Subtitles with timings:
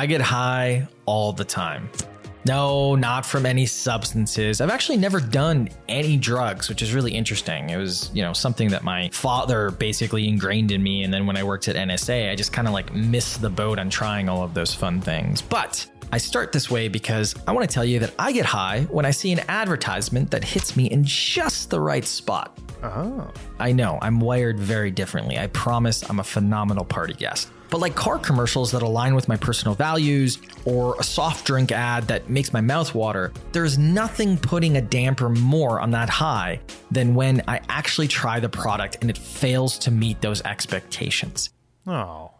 [0.00, 1.90] I get high all the time.
[2.46, 4.62] No, not from any substances.
[4.62, 7.68] I've actually never done any drugs, which is really interesting.
[7.68, 11.02] It was, you know, something that my father basically ingrained in me.
[11.02, 13.78] And then when I worked at NSA, I just kind of like missed the boat
[13.78, 15.42] on trying all of those fun things.
[15.42, 18.84] But I start this way because I want to tell you that I get high
[18.84, 22.58] when I see an advertisement that hits me in just the right spot.
[22.82, 23.30] Oh.
[23.58, 25.38] I know, I'm wired very differently.
[25.38, 27.50] I promise I'm a phenomenal party guest.
[27.70, 32.08] But like car commercials that align with my personal values or a soft drink ad
[32.08, 36.60] that makes my mouth water, there's nothing putting a damper more on that high
[36.90, 41.50] than when I actually try the product and it fails to meet those expectations.
[41.86, 42.32] Oh.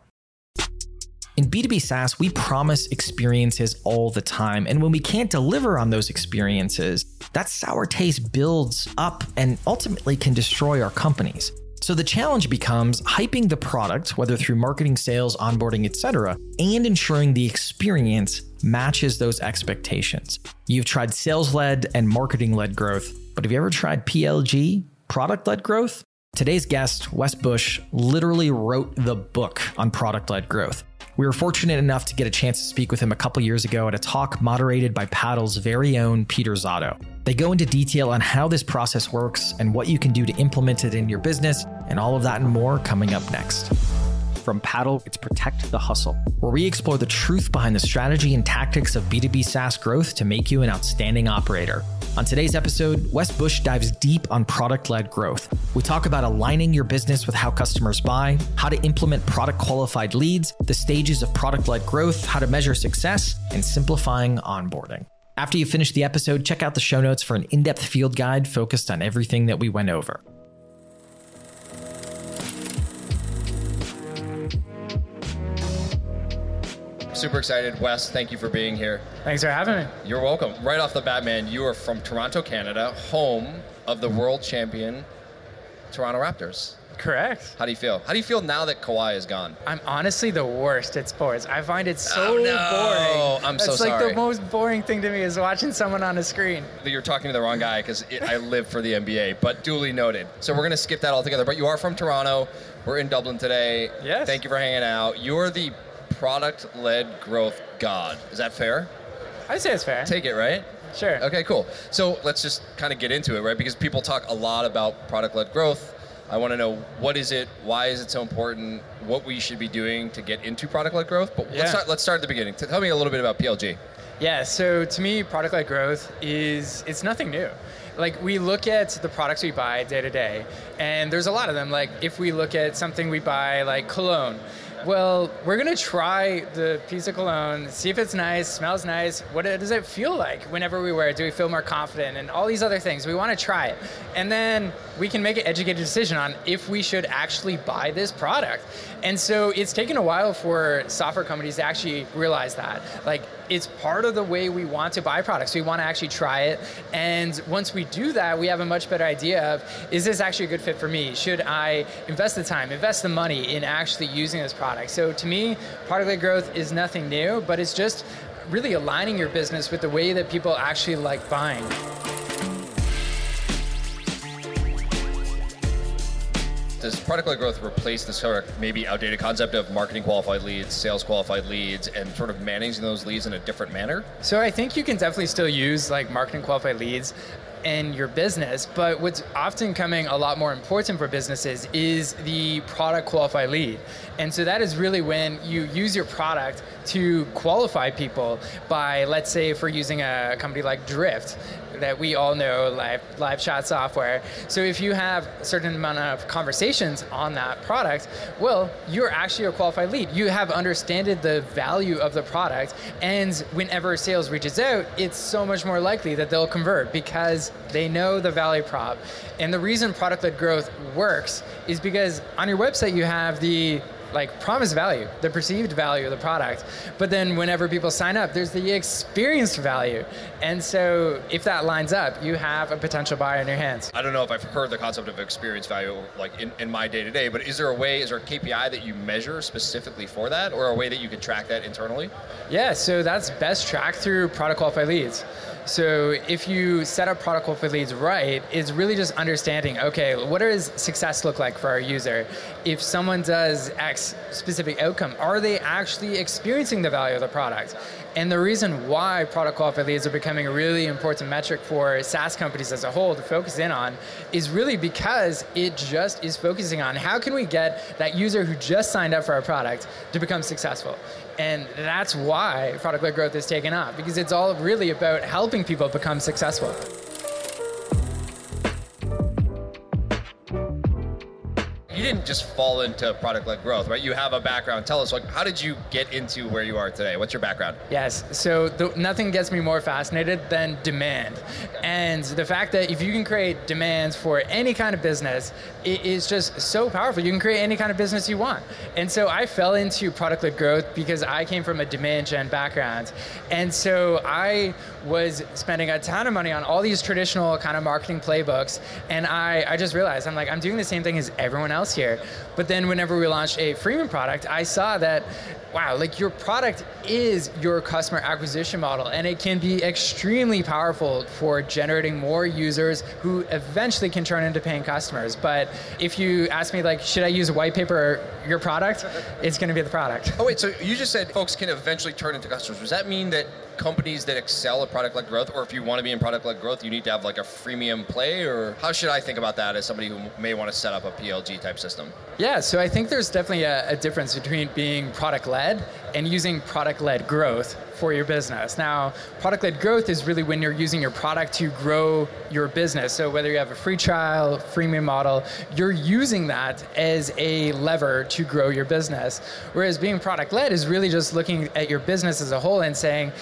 [1.37, 4.67] In B2B SaaS, we promise experiences all the time.
[4.69, 10.17] And when we can't deliver on those experiences, that sour taste builds up and ultimately
[10.17, 11.53] can destroy our companies.
[11.83, 17.33] So the challenge becomes hyping the product, whether through marketing, sales, onboarding, etc., and ensuring
[17.33, 20.39] the experience matches those expectations.
[20.67, 26.05] You've tried sales-led and marketing-led growth, but have you ever tried PLG, product-led growth?
[26.37, 30.85] Today's guest, Wes Bush, literally wrote the book on product-led growth.
[31.21, 33.67] We were fortunate enough to get a chance to speak with him a couple years
[33.67, 36.99] ago at a talk moderated by Paddle's very own Peter Zotto.
[37.25, 40.33] They go into detail on how this process works and what you can do to
[40.37, 43.71] implement it in your business, and all of that and more coming up next.
[44.47, 48.47] From Paddle, it's Protect the Hustle, where we explore the truth behind the strategy and
[48.47, 51.85] tactics of B2B SaaS growth to make you an outstanding operator.
[52.17, 55.49] On today's episode, Wes Bush dives deep on product led growth.
[55.75, 60.15] We talk about aligning your business with how customers buy, how to implement product qualified
[60.15, 65.07] leads, the stages of product led growth, how to measure success, and simplifying onboarding.
[65.37, 68.17] After you finish the episode, check out the show notes for an in depth field
[68.17, 70.23] guide focused on everything that we went over.
[77.21, 77.79] Super excited.
[77.83, 79.03] Wes, thank you for being here.
[79.25, 79.87] Thanks for having me.
[80.07, 80.55] You're welcome.
[80.65, 83.47] Right off the bat, man, you are from Toronto, Canada, home
[83.87, 85.05] of the world champion
[85.93, 86.77] Toronto Raptors.
[86.97, 87.57] Correct.
[87.59, 87.99] How do you feel?
[88.07, 89.55] How do you feel now that Kawhi is gone?
[89.67, 91.45] I'm honestly the worst at sports.
[91.45, 92.47] I find it so boring.
[92.47, 93.37] Oh, no.
[93.37, 93.45] boring.
[93.45, 93.91] I'm so sorry.
[93.91, 96.65] It's like the most boring thing to me is watching someone on a screen.
[96.87, 100.27] You're talking to the wrong guy because I live for the NBA, but duly noted.
[100.41, 101.45] So we're going to skip that altogether.
[101.45, 102.49] But you are from Toronto.
[102.87, 103.91] We're in Dublin today.
[104.03, 104.27] Yes.
[104.27, 105.21] Thank you for hanging out.
[105.21, 105.71] You're the
[106.21, 108.19] product led growth god.
[108.31, 108.87] Is that fair?
[109.49, 110.05] I'd say it's fair.
[110.05, 110.63] Take it, right?
[110.95, 111.17] sure.
[111.25, 111.67] Okay, cool.
[111.91, 113.57] So let's just kind of get into it, right?
[113.57, 115.95] Because people talk a lot about product led growth.
[116.29, 119.59] I want to know what is it, why is it so important, what we should
[119.59, 121.35] be doing to get into product led growth.
[121.37, 121.61] But Yeah.
[121.61, 122.53] let's, start, let's start at the beginning.
[122.55, 123.79] Tell me a little bit about PLG.
[124.21, 127.49] Yeah, so to me, product-led growth is it's nothing new.
[127.97, 130.45] Like we look at the products we buy day to day,
[130.79, 131.71] and there's a lot of them.
[131.71, 134.39] Like if we look at something we buy, like cologne,
[134.87, 139.21] well, we're gonna try the piece of cologne, see if it's nice, smells nice.
[139.33, 141.17] What does it feel like whenever we wear it?
[141.17, 142.17] Do we feel more confident?
[142.17, 143.07] And all these other things.
[143.07, 143.79] We want to try it,
[144.17, 148.13] and then we can make an educated decision on if we should actually buy this
[148.13, 148.65] product.
[149.03, 152.83] And so it's taken a while for software companies to actually realize that.
[153.07, 155.55] Like it's part of the way we want to buy products.
[155.55, 156.61] We want to actually try it.
[156.93, 160.47] And once we do that, we have a much better idea of is this actually
[160.47, 161.15] a good fit for me?
[161.15, 164.70] Should I invest the time, invest the money in actually using this product?
[164.89, 168.05] So to me, product-led growth is nothing new, but it's just
[168.51, 171.65] really aligning your business with the way that people actually like buying.
[176.81, 180.73] Does product led growth replace the sort of maybe outdated concept of marketing qualified leads,
[180.73, 184.03] sales qualified leads, and sort of managing those leads in a different manner?
[184.23, 187.13] So I think you can definitely still use like marketing qualified leads
[187.65, 192.61] in your business, but what's often coming a lot more important for businesses is the
[192.63, 193.79] product qualify lead.
[194.19, 198.39] And so that is really when you use your product to qualify people
[198.69, 201.39] by, let's say, if we're using a company like Drift,
[201.81, 204.23] that we all know, live, live chat software.
[204.49, 208.09] So if you have a certain amount of conversations on that product,
[208.39, 210.11] well, you're actually a qualified lead.
[210.11, 210.91] You have understood
[211.23, 216.15] the value of the product, and whenever sales reaches out, it's so much more likely
[216.17, 218.99] that they'll convert because they know the value prop.
[219.39, 223.81] And the reason product-led growth works is because on your website you have the
[224.13, 226.65] like promised value, the perceived value of the product.
[226.99, 230.05] But then whenever people sign up, there's the experienced value.
[230.43, 233.91] And so if that lines up, you have a potential buyer in your hands.
[233.95, 236.89] I don't know if I've heard the concept of experience value like in, in my
[236.89, 239.43] day to day, but is there a way, is there a KPI that you measure
[239.43, 242.11] specifically for that, or a way that you can track that internally?
[242.51, 245.25] Yeah, so that's best tracked through product qualified leads.
[245.67, 250.39] So if you set up product qualified leads right, it's really just understanding, okay, what
[250.39, 252.27] does success look like for our user?
[252.65, 257.75] if someone does X specific outcome, are they actually experiencing the value of the product?
[258.17, 262.35] And the reason why product qualified leads are becoming a really important metric for SaaS
[262.35, 263.97] companies as a whole to focus in on
[264.33, 268.57] is really because it just is focusing on how can we get that user who
[268.57, 270.99] just signed up for our product to become successful.
[271.39, 275.63] And that's why product led growth is taken off because it's all really about helping
[275.63, 276.75] people become successful.
[282.31, 284.01] Just fall into product-led growth, right?
[284.01, 284.87] You have a background.
[284.87, 287.17] Tell us, like, how did you get into where you are today?
[287.17, 287.77] What's your background?
[287.91, 288.23] Yes.
[288.31, 291.43] So the, nothing gets me more fascinated than demand,
[291.83, 295.53] and the fact that if you can create demands for any kind of business,
[295.85, 297.21] it is just so powerful.
[297.21, 298.63] You can create any kind of business you want.
[298.97, 303.13] And so I fell into product-led growth because I came from a demand gen background,
[303.51, 304.73] and so I
[305.05, 308.79] was spending a ton of money on all these traditional kind of marketing playbooks,
[309.09, 311.93] and I, I just realized I'm like I'm doing the same thing as everyone else
[311.93, 312.20] here.
[312.57, 315.23] But then whenever we launched a freemium product, I saw that
[315.73, 321.25] wow, like your product is your customer acquisition model, and it can be extremely powerful
[321.25, 325.37] for generating more users who eventually can turn into paying customers.
[325.37, 325.69] But
[325.99, 329.07] if you ask me, like, should I use a white paper or your product?
[329.43, 330.33] It's going to be the product.
[330.39, 332.81] Oh wait, so you just said folks can eventually turn into customers.
[332.81, 333.47] Does that mean that
[333.81, 336.85] companies that excel at product-led growth, or if you want to be in product-led growth,
[336.85, 339.75] you need to have like a freemium play, or how should I think about that
[339.75, 342.13] as somebody who may want to set up a PLG type system?
[342.37, 345.83] Yeah, so I think there's definitely a, a difference between being product-led
[346.15, 348.79] and using product-led growth for your business.
[348.79, 353.13] Now, product led growth is really when you're using your product to grow your business.
[353.13, 355.45] So, whether you have a free trial, freemium model,
[355.77, 359.41] you're using that as a lever to grow your business.
[359.75, 362.97] Whereas being product led is really just looking at your business as a whole and
[362.97, 363.33] saying,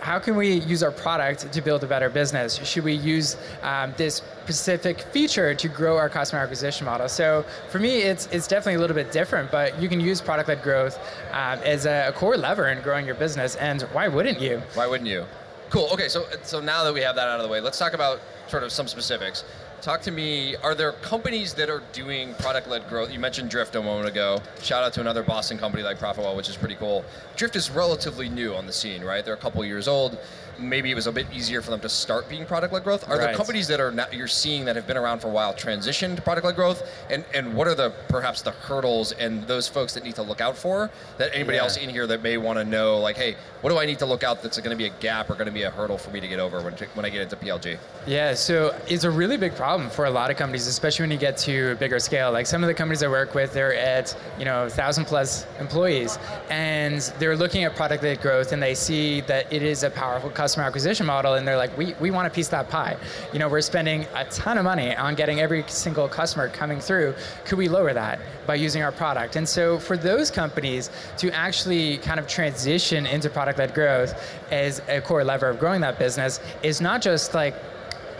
[0.00, 2.54] how can we use our product to build a better business?
[2.64, 7.08] Should we use um, this specific feature to grow our customer acquisition model?
[7.08, 10.62] So for me, it's it's definitely a little bit different, but you can use product-led
[10.62, 10.98] growth
[11.32, 13.56] um, as a, a core lever in growing your business.
[13.56, 14.62] And why wouldn't you?
[14.74, 15.24] Why wouldn't you?
[15.70, 15.88] Cool.
[15.92, 18.20] Okay, so so now that we have that out of the way, let's talk about
[18.48, 19.44] sort of some specifics.
[19.84, 20.56] Talk to me.
[20.56, 23.12] Are there companies that are doing product-led growth?
[23.12, 24.40] You mentioned Drift a moment ago.
[24.62, 27.04] Shout out to another Boston company like Profitwell, which is pretty cool.
[27.36, 29.22] Drift is relatively new on the scene, right?
[29.22, 30.18] They're a couple years old
[30.58, 33.08] maybe it was a bit easier for them to start being product-led growth.
[33.08, 33.26] Are right.
[33.26, 36.16] there companies that are not, you're seeing that have been around for a while transition
[36.16, 40.04] to product-led growth, and and what are the perhaps the hurdles and those folks that
[40.04, 41.62] need to look out for that anybody yeah.
[41.62, 44.06] else in here that may want to know like, hey, what do I need to
[44.06, 46.10] look out that's going to be a gap or going to be a hurdle for
[46.10, 47.78] me to get over when when I get into PLG?
[48.06, 51.18] Yeah, so it's a really big problem for a lot of companies, especially when you
[51.18, 52.32] get to a bigger scale.
[52.32, 56.18] Like some of the companies I work with, they're at you know thousand plus employees,
[56.50, 60.64] and they're looking at product-led growth, and they see that it is a powerful customer
[60.66, 62.96] acquisition model and they're like, we, we want a piece of that pie.
[63.32, 67.14] You know, we're spending a ton of money on getting every single customer coming through.
[67.44, 69.36] Could we lower that by using our product?
[69.36, 74.14] And so for those companies to actually kind of transition into product-led growth
[74.50, 77.54] as a core lever of growing that business is not just like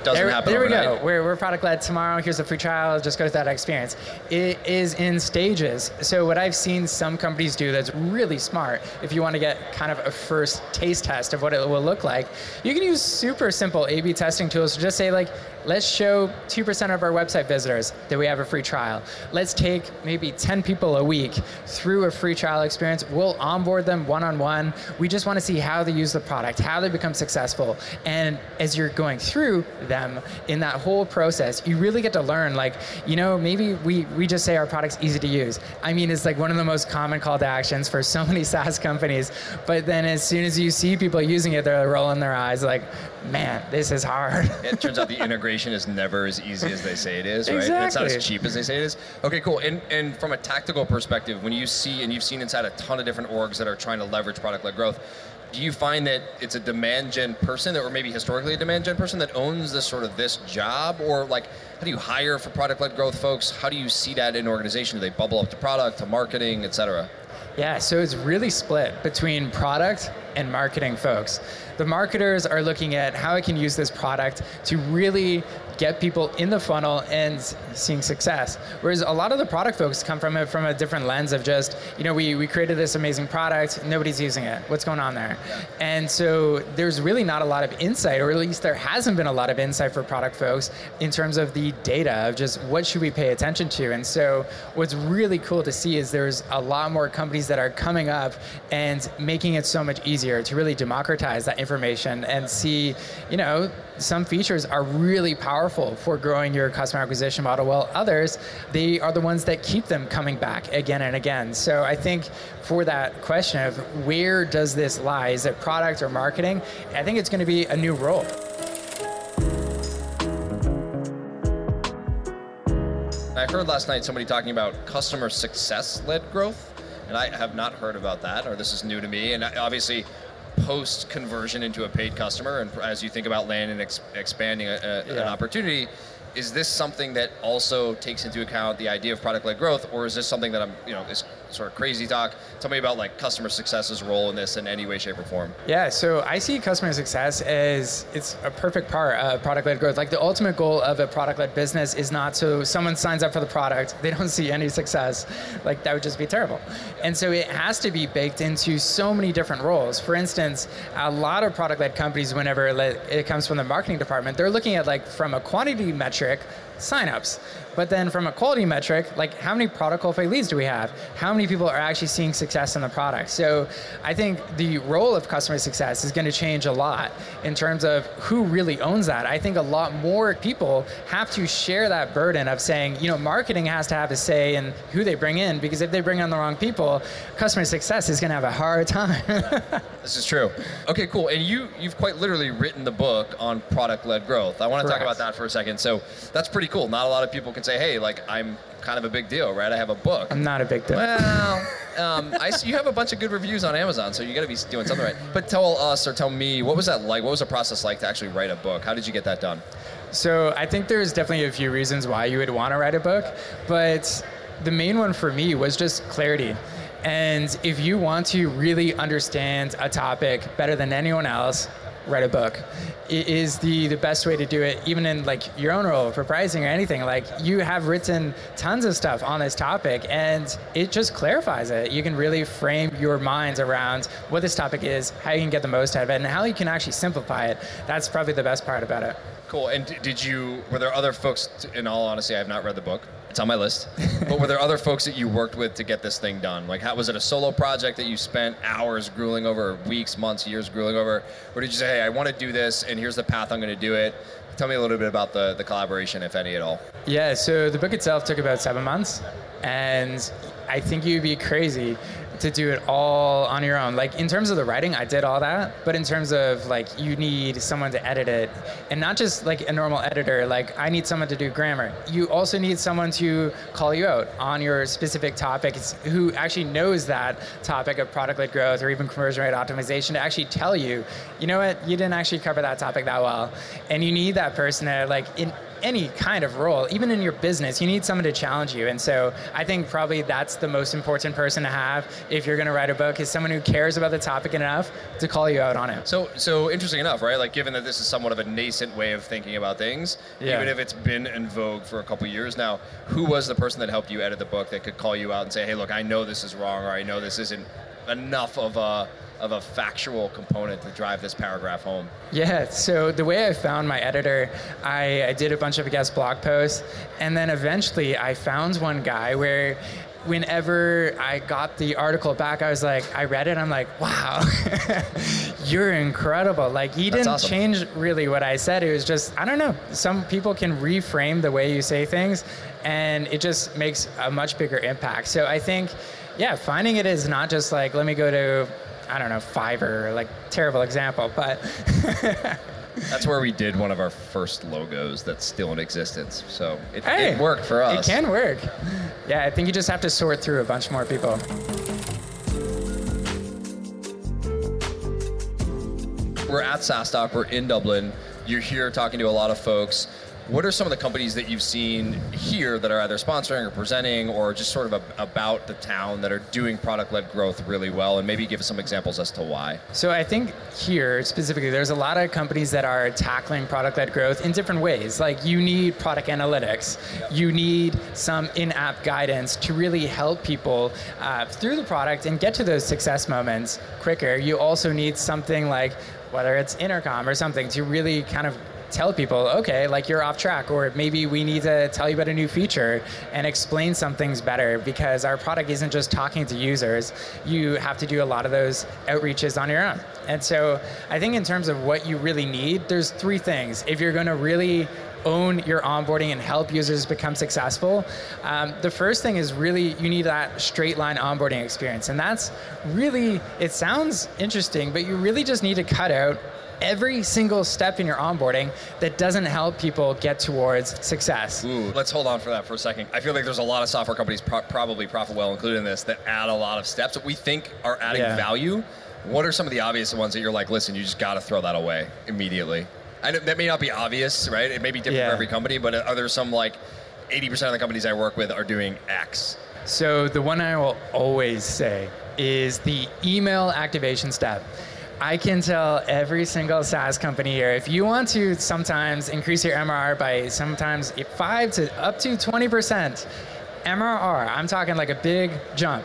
[0.04, 0.52] doesn't there, happen.
[0.52, 0.90] There overnight.
[0.90, 1.04] we go.
[1.04, 2.20] We're, we're product led tomorrow.
[2.22, 3.00] Here's a free trial.
[3.00, 3.96] Just go to that experience.
[4.30, 5.90] It is in stages.
[6.00, 8.82] So what I've seen some companies do that's really smart.
[9.02, 11.82] If you want to get kind of a first taste test of what it will
[11.82, 12.28] look like,
[12.62, 15.28] you can use super simple A/B testing tools to just say like,
[15.64, 19.02] let's show 2% of our website visitors that we have a free trial.
[19.32, 21.32] Let's take maybe 10 people a week
[21.66, 23.08] through a free trial experience.
[23.10, 24.74] We'll onboard them one on one.
[24.98, 27.76] We just want to see how they use the product, how they become successful.
[28.04, 32.54] And as you're going through them in that whole process, you really get to learn
[32.54, 32.74] like,
[33.06, 35.60] you know, maybe we, we just say our product's easy to use.
[35.82, 38.44] I mean, it's like one of the most common call to actions for so many
[38.54, 39.32] SaaS companies.
[39.66, 42.82] But then as soon as you see people using it, they're rolling their eyes like,
[43.30, 44.50] man, this is hard.
[44.62, 47.56] it turns out the integration is never as easy as they say it is, right?
[47.56, 47.86] Exactly.
[47.86, 48.96] It's not as cheap as they say it is.
[49.22, 49.58] Okay, cool.
[49.58, 52.98] And and from a tactical perspective, when you see and you've seen inside a ton
[52.98, 55.00] of different orgs that are trying to leverage product-led growth,
[55.54, 58.84] do you find that it's a demand gen person that, or maybe historically a demand
[58.84, 62.38] gen person that owns this sort of this job or like how do you hire
[62.38, 65.38] for product led growth folks how do you see that in organization do they bubble
[65.38, 67.08] up to product to marketing etc
[67.56, 71.40] yeah so it's really split between product and marketing folks.
[71.76, 75.42] The marketers are looking at how I can use this product to really
[75.78, 77.40] get people in the funnel and
[77.74, 78.56] seeing success.
[78.80, 81.42] Whereas a lot of the product folks come from it from a different lens of
[81.42, 84.62] just, you know, we, we created this amazing product, nobody's using it.
[84.68, 85.36] What's going on there?
[85.80, 89.26] And so there's really not a lot of insight, or at least there hasn't been
[89.26, 92.86] a lot of insight for product folks in terms of the data of just what
[92.86, 93.92] should we pay attention to.
[93.92, 97.70] And so what's really cool to see is there's a lot more companies that are
[97.70, 98.34] coming up
[98.70, 102.94] and making it so much easier to really democratize that information and see,
[103.30, 108.38] you know, some features are really powerful for growing your customer acquisition model, while others,
[108.72, 111.54] they are the ones that keep them coming back again and again.
[111.54, 112.24] So I think
[112.62, 116.60] for that question of where does this lie, is it product or marketing?
[116.94, 118.26] I think it's going to be a new role.
[123.36, 126.72] I heard last night somebody talking about customer success led growth,
[127.08, 129.34] and I have not heard about that, or this is new to me.
[129.34, 130.04] And obviously,
[130.56, 134.68] post conversion into a paid customer, and as you think about land and ex- expanding
[134.68, 135.22] uh, uh, a, a, yeah.
[135.22, 135.88] an opportunity,
[136.34, 140.06] is this something that also takes into account the idea of product led growth, or
[140.06, 142.34] is this something that I'm, you know, is sort of crazy talk.
[142.60, 145.52] Tell me about like customer success's role in this in any way, shape, or form.
[145.66, 149.96] Yeah, so I see customer success as it's a perfect part of product-led growth.
[149.96, 153.40] Like the ultimate goal of a product-led business is not so someone signs up for
[153.40, 155.26] the product, they don't see any success.
[155.64, 156.60] Like that would just be terrible.
[157.02, 160.00] And so it has to be baked into so many different roles.
[160.00, 164.50] For instance, a lot of product-led companies, whenever it comes from the marketing department, they're
[164.50, 166.40] looking at like from a quantity metric,
[166.78, 167.38] signups.
[167.76, 170.90] But then from a quality metric, like how many product qualified leads do we have?
[171.16, 173.30] How many people are actually seeing success in the product?
[173.30, 173.68] So
[174.02, 177.12] I think the role of customer success is going to change a lot
[177.42, 179.26] in terms of who really owns that.
[179.26, 183.18] I think a lot more people have to share that burden of saying, you know,
[183.18, 186.20] marketing has to have a say in who they bring in because if they bring
[186.20, 187.02] on the wrong people,
[187.36, 189.22] customer success is going to have a hard time.
[190.02, 190.50] this is true.
[190.88, 191.28] Okay, cool.
[191.28, 194.60] And you you've quite literally written the book on product-led growth.
[194.60, 195.00] I want to Correct.
[195.04, 195.78] talk about that for a second.
[195.78, 196.00] So
[196.32, 196.88] that's pretty cool.
[196.88, 199.52] Not a lot of people can say, hey, like I'm kind of a big deal,
[199.52, 199.72] right?
[199.72, 200.28] I have a book.
[200.30, 200.96] I'm not a big deal.
[200.96, 201.66] Well,
[201.98, 204.42] um, I see you have a bunch of good reviews on Amazon, so you got
[204.42, 205.16] to be doing something right.
[205.32, 207.22] But tell us or tell me, what was that like?
[207.22, 208.84] What was the process like to actually write a book?
[208.84, 209.62] How did you get that done?
[210.10, 213.00] So I think there's definitely a few reasons why you would want to write a
[213.00, 213.24] book,
[213.66, 214.24] but
[214.62, 216.54] the main one for me was just clarity.
[217.02, 221.68] And if you want to really understand a topic better than anyone else,
[222.06, 222.60] write a book.
[223.08, 226.24] Is the, the best way to do it, even in like your own role for
[226.24, 227.02] pricing or anything.
[227.02, 231.92] Like you have written tons of stuff on this topic and it just clarifies it.
[231.92, 235.62] You can really frame your minds around what this topic is, how you can get
[235.62, 237.58] the most out of it, and how you can actually simplify it.
[237.86, 239.16] That's probably the best part about it.
[239.48, 239.68] Cool.
[239.68, 242.80] And did you, were there other folks, in all honesty, I have not read the
[242.80, 243.02] book.
[243.34, 243.88] It's on my list.
[244.28, 246.68] but were there other folks that you worked with to get this thing done?
[246.68, 250.46] Like, how was it a solo project that you spent hours grueling over, weeks, months,
[250.46, 251.24] years grueling over?
[251.52, 253.58] Or did you say, hey, I want to do this and here's the path I'm
[253.58, 254.14] going to do it?
[254.56, 256.78] Tell me a little bit about the, the collaboration, if any at all.
[257.06, 259.20] Yeah, so the book itself took about seven months.
[259.64, 260.30] And
[260.68, 261.96] I think you'd be crazy
[262.40, 263.96] to do it all on your own.
[263.96, 266.88] Like in terms of the writing, I did all that, but in terms of like
[266.98, 268.50] you need someone to edit it,
[268.90, 270.46] and not just like a normal editor.
[270.46, 271.92] Like I need someone to do grammar.
[272.10, 277.06] You also need someone to call you out on your specific topics who actually knows
[277.06, 281.04] that topic of product-led growth or even conversion rate optimization to actually tell you,
[281.40, 283.52] you know what, you didn't actually cover that topic that well,
[283.90, 285.52] and you need that person to like in
[285.84, 288.88] any kind of role, even in your business, you need someone to challenge you.
[288.88, 292.66] And so I think probably that's the most important person to have if you're going
[292.66, 295.60] to write a book is someone who cares about the topic enough to call you
[295.60, 296.08] out on it.
[296.08, 297.36] So, so interesting enough, right?
[297.36, 300.56] Like, given that this is somewhat of a nascent way of thinking about things, yeah.
[300.56, 303.78] even if it's been in vogue for a couple years now, who was the person
[303.80, 305.92] that helped you edit the book that could call you out and say, "Hey, look,
[305.92, 307.66] I know this is wrong, or I know this isn't
[308.08, 309.08] enough of a
[309.44, 312.08] of a factual component to drive this paragraph home?
[312.32, 314.48] Yeah, so the way I found my editor,
[314.82, 316.82] I, I did a bunch of guest blog posts,
[317.20, 319.76] and then eventually I found one guy where
[320.24, 324.42] whenever I got the article back, I was like, I read it, I'm like, wow,
[325.66, 326.70] you're incredible.
[326.70, 327.50] Like, he didn't awesome.
[327.50, 328.82] change really what I said.
[328.82, 332.44] It was just, I don't know, some people can reframe the way you say things,
[332.82, 335.28] and it just makes a much bigger impact.
[335.28, 335.90] So I think,
[336.38, 338.66] yeah, finding it is not just like, let me go to
[339.08, 341.60] I don't know, Fiverr, like terrible example, but.
[343.10, 346.44] That's where we did one of our first logos that's still in existence.
[346.46, 348.06] So it, hey, it worked for us.
[348.06, 348.58] It can work.
[349.26, 351.32] Yeah, I think you just have to sort through a bunch more people.
[356.48, 358.12] We're at SaaStock, we're in Dublin.
[358.46, 360.06] You're here talking to a lot of folks.
[360.48, 363.70] What are some of the companies that you've seen here that are either sponsoring or
[363.70, 367.66] presenting or just sort of a, about the town that are doing product led growth
[367.66, 368.18] really well?
[368.18, 369.80] And maybe give us some examples as to why.
[369.92, 374.12] So I think here specifically, there's a lot of companies that are tackling product led
[374.12, 375.18] growth in different ways.
[375.18, 376.98] Like you need product analytics,
[377.30, 382.38] you need some in app guidance to really help people uh, through the product and
[382.38, 384.36] get to those success moments quicker.
[384.36, 385.94] You also need something like
[386.32, 388.58] whether it's intercom or something to really kind of
[388.94, 392.28] tell people, okay, like you're off track, or maybe we need to tell you about
[392.28, 396.54] a new feature and explain some things better because our product isn't just talking to
[396.54, 397.12] users.
[397.44, 400.00] You have to do a lot of those outreaches on your own.
[400.28, 403.84] And so I think in terms of what you really need, there's three things.
[403.86, 404.88] If you're going to really
[405.24, 408.04] own your onboarding and help users become successful,
[408.42, 412.08] um, the first thing is really you need that straight line onboarding experience.
[412.10, 412.52] And that's
[412.88, 416.38] really, it sounds interesting, but you really just need to cut out
[416.82, 421.64] every single step in your onboarding that doesn't help people get towards success.
[421.64, 423.08] Ooh, let's hold on for that for a second.
[423.12, 426.02] I feel like there's a lot of software companies, pro- probably ProfitWell included in this,
[426.04, 428.36] that add a lot of steps that we think are adding Yeah.
[428.36, 428.82] value.
[429.24, 431.40] What are some of the obvious ones that you're like, listen, you just got to
[431.40, 432.86] throw that away immediately?
[433.22, 434.70] I know that may not be obvious, right?
[434.70, 435.28] It may be different Yeah.
[435.28, 436.74] for every company, but are there some like
[437.30, 439.56] 80% of the companies I work with are doing X?
[439.86, 444.62] So the one I will always say is the email activation step.
[445.20, 449.76] I can tell every single SaaS company here if you want to sometimes increase your
[449.76, 453.26] MRR by sometimes 5 to up to 20%,
[453.84, 456.04] MRR, I'm talking like a big jump.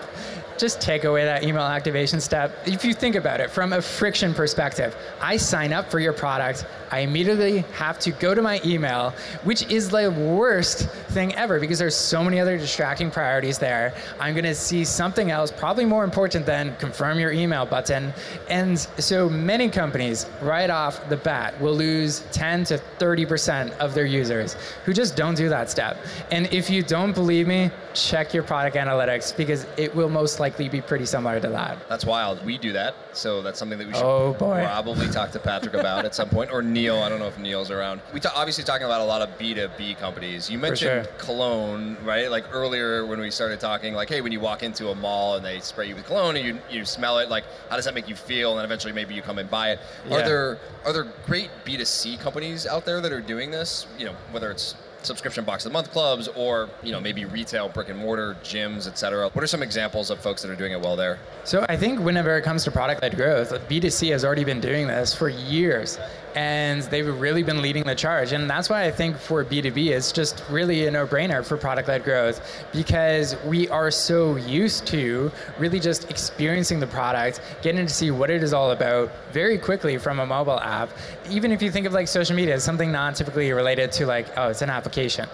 [0.60, 2.68] Just take away that email activation step.
[2.68, 6.66] If you think about it from a friction perspective, I sign up for your product,
[6.92, 9.13] I immediately have to go to my email,
[9.46, 13.94] which is the worst thing ever because there's so many other distracting priorities there.
[14.20, 18.13] I'm gonna see something else, probably more important than confirm your email button.
[18.50, 24.06] And so many companies, right off the bat, will lose 10 to 30% of their
[24.06, 26.04] users who just don't do that step.
[26.32, 30.49] And if you don't believe me, check your product analytics because it will most likely
[30.58, 31.88] be pretty similar to that.
[31.89, 32.44] That's wild.
[32.46, 36.06] We do that, so that's something that we should Oh, probably talk to Patrick about
[36.06, 36.98] at some point, or Neil.
[36.98, 38.01] I don't know if Neil's around.
[38.13, 40.50] We ta- obviously talking about a lot of B two B companies.
[40.50, 41.13] You mentioned sure.
[41.18, 42.29] cologne, right?
[42.29, 45.46] Like earlier when we started talking, like, hey, when you walk into a mall and
[45.46, 48.10] they spray you with cologne and you you smell it, like, how does that make
[48.10, 48.51] you feel?
[48.51, 49.79] And then eventually maybe you come and buy it.
[50.12, 53.88] Are there are there great B two C companies out there that are doing this?
[53.98, 57.70] You know, whether it's subscription box of the month clubs or you know maybe retail
[57.70, 60.82] brick and mortar gyms etc what are some examples of folks that are doing it
[60.82, 64.60] well there So I think whenever it comes to product-led growth, B2C has already been
[64.60, 65.98] doing this for years.
[66.36, 68.31] And they've really been leading the charge.
[68.31, 72.41] And that's why I think for B2B, it's just really a no-brainer for product-led growth
[72.71, 78.29] because we are so used to really just experiencing the product, getting to see what
[78.29, 80.89] it is all about very quickly from a mobile app.
[81.29, 84.27] Even if you think of like social media as something not typically related to like,
[84.38, 85.27] oh, it's an application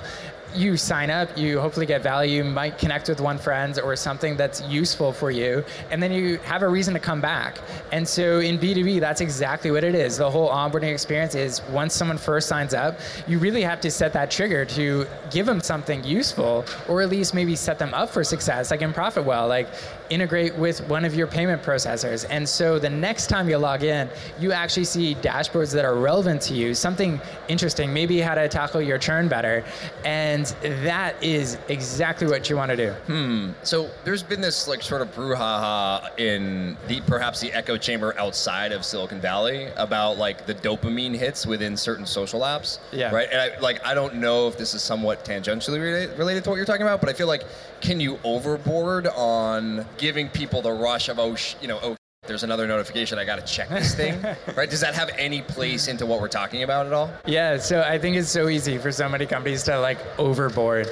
[0.56, 4.62] you sign up, you hopefully get value, might connect with one friend or something that's
[4.63, 7.60] useful for you, and then you have a reason to come back.
[7.91, 10.18] And so in B2B, that's exactly what it is.
[10.18, 14.13] The whole onboarding experience is once someone first signs up, you really have to set
[14.13, 18.24] that trigger to give them something useful, or at least maybe set them up for
[18.24, 19.68] success, like in ProfitWell, like
[20.10, 22.26] integrate with one of your payment processors.
[22.30, 26.41] And so the next time you log in, you actually see dashboards that are relevant
[26.44, 29.63] to you, something interesting, maybe how to tackle your churn better.
[30.04, 30.46] And
[30.84, 32.91] that is exactly what you want to do.
[32.91, 33.52] Hmm.
[33.63, 38.72] So there's been this like sort of brouhaha in the perhaps the echo chamber outside
[38.72, 42.80] of Silicon Valley about like the dopamine hits within certain social apps.
[42.91, 43.13] Yeah.
[43.13, 43.30] Right.
[43.32, 46.58] And I, like I don't know if this is somewhat tangentially related, related to what
[46.58, 47.44] you're talking about, but I feel like
[47.86, 51.95] can you overboard on giving people the rush of oh sh- you know oh
[52.26, 54.19] there's another notification I got to check this thing
[54.56, 57.82] right does that have any place into what we're talking about at all Yeah, so
[57.84, 60.88] I think it's so easy for so many companies to like overboard.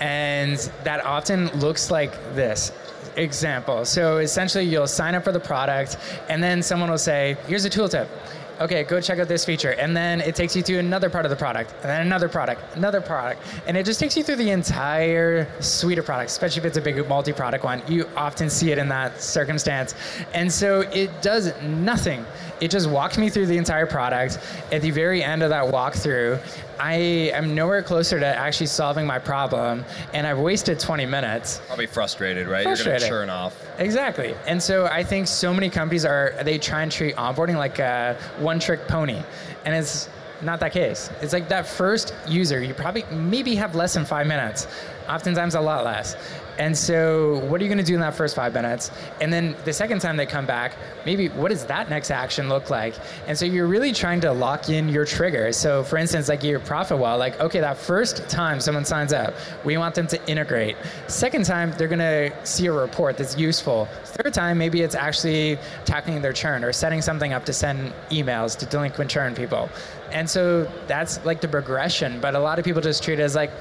[0.00, 2.72] And that often looks like this
[3.16, 3.84] example.
[3.84, 5.98] So essentially, you'll sign up for the product,
[6.30, 8.08] and then someone will say, Here's a tooltip.
[8.60, 9.70] Okay, go check out this feature.
[9.70, 12.76] And then it takes you to another part of the product, and then another product,
[12.76, 13.40] another product.
[13.66, 16.80] And it just takes you through the entire suite of products, especially if it's a
[16.80, 17.82] big multi product one.
[17.86, 19.94] You often see it in that circumstance.
[20.34, 22.24] And so it does nothing.
[22.60, 24.38] It just walks me through the entire product.
[24.72, 26.40] At the very end of that walkthrough,
[26.80, 26.94] I
[27.34, 31.60] am nowhere closer to actually solving my problem, and I've wasted 20 minutes.
[31.66, 34.34] probably frustrated right you're gonna churn off Exactly.
[34.46, 38.16] And so I think so many companies are, they try and treat onboarding like a
[38.38, 39.22] one trick pony.
[39.64, 40.08] And it's
[40.42, 41.10] not that case.
[41.20, 44.66] It's like that first user, you probably maybe have less than five minutes,
[45.08, 46.16] oftentimes a lot less.
[46.58, 48.90] And so, what are you going to do in that first five minutes?
[49.20, 50.74] And then the second time they come back,
[51.06, 52.94] maybe what does that next action look like?
[53.28, 55.56] And so, you're really trying to lock in your triggers.
[55.56, 59.78] So, for instance, like your ProfitWell, like, okay, that first time someone signs up, we
[59.78, 60.76] want them to integrate.
[61.06, 63.86] Second time, they're going to see a report that's useful.
[64.04, 68.58] Third time, maybe it's actually tackling their churn or setting something up to send emails
[68.58, 69.70] to delinquent churn people.
[70.10, 72.20] And so, that's like the progression.
[72.20, 73.52] But a lot of people just treat it as like,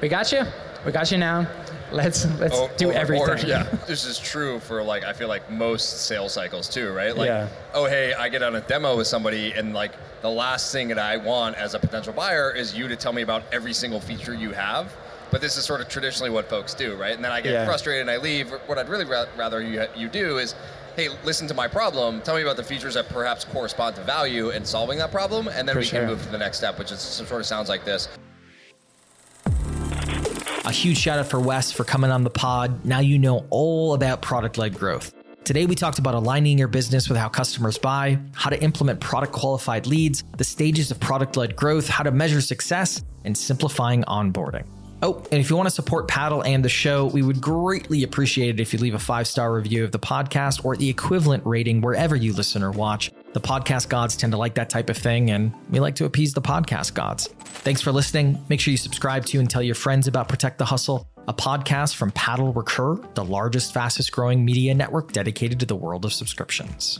[0.00, 0.44] we got you,
[0.86, 1.46] we got you now.
[1.92, 3.48] Let's let's O- do overboard, everything.
[3.50, 7.16] Yeah, this is true for like I feel like most sales cycles too, right?
[7.16, 7.48] Like, Yeah.
[7.74, 10.98] oh hey, I get on a demo with somebody, and like the last thing that
[10.98, 14.34] I want as a potential buyer is you to tell me about every single feature
[14.34, 14.92] you have.
[15.30, 17.14] But this is sort of traditionally what folks do, right?
[17.14, 17.64] And then I get Yeah.
[17.66, 18.50] frustrated and I leave.
[18.66, 20.54] What I'd really ra- rather you you do is.
[20.96, 22.20] Hey, listen to my problem.
[22.22, 25.68] Tell me about the features that perhaps correspond to value in solving that problem, and
[25.68, 26.00] then For we sure.
[26.00, 28.08] can move to the next step, which is sort of sounds like this.
[30.68, 32.84] A huge shout out for Wes for coming on the pod.
[32.84, 35.14] Now you know all about product led growth.
[35.42, 39.32] Today, we talked about aligning your business with how customers buy, how to implement product
[39.32, 44.66] qualified leads, the stages of product led growth, how to measure success, and simplifying onboarding.
[45.00, 48.50] Oh, and if you want to support Paddle and the show, we would greatly appreciate
[48.50, 51.80] it if you leave a five star review of the podcast or the equivalent rating
[51.80, 53.10] wherever you listen or watch.
[53.38, 56.34] The podcast gods tend to like that type of thing, and we like to appease
[56.34, 57.28] the podcast gods.
[57.62, 58.44] Thanks for listening.
[58.48, 61.94] Make sure you subscribe to and tell your friends about Protect the Hustle a podcast
[61.94, 66.98] from Paddle Recur, the largest, fastest growing media network dedicated to the world of subscriptions.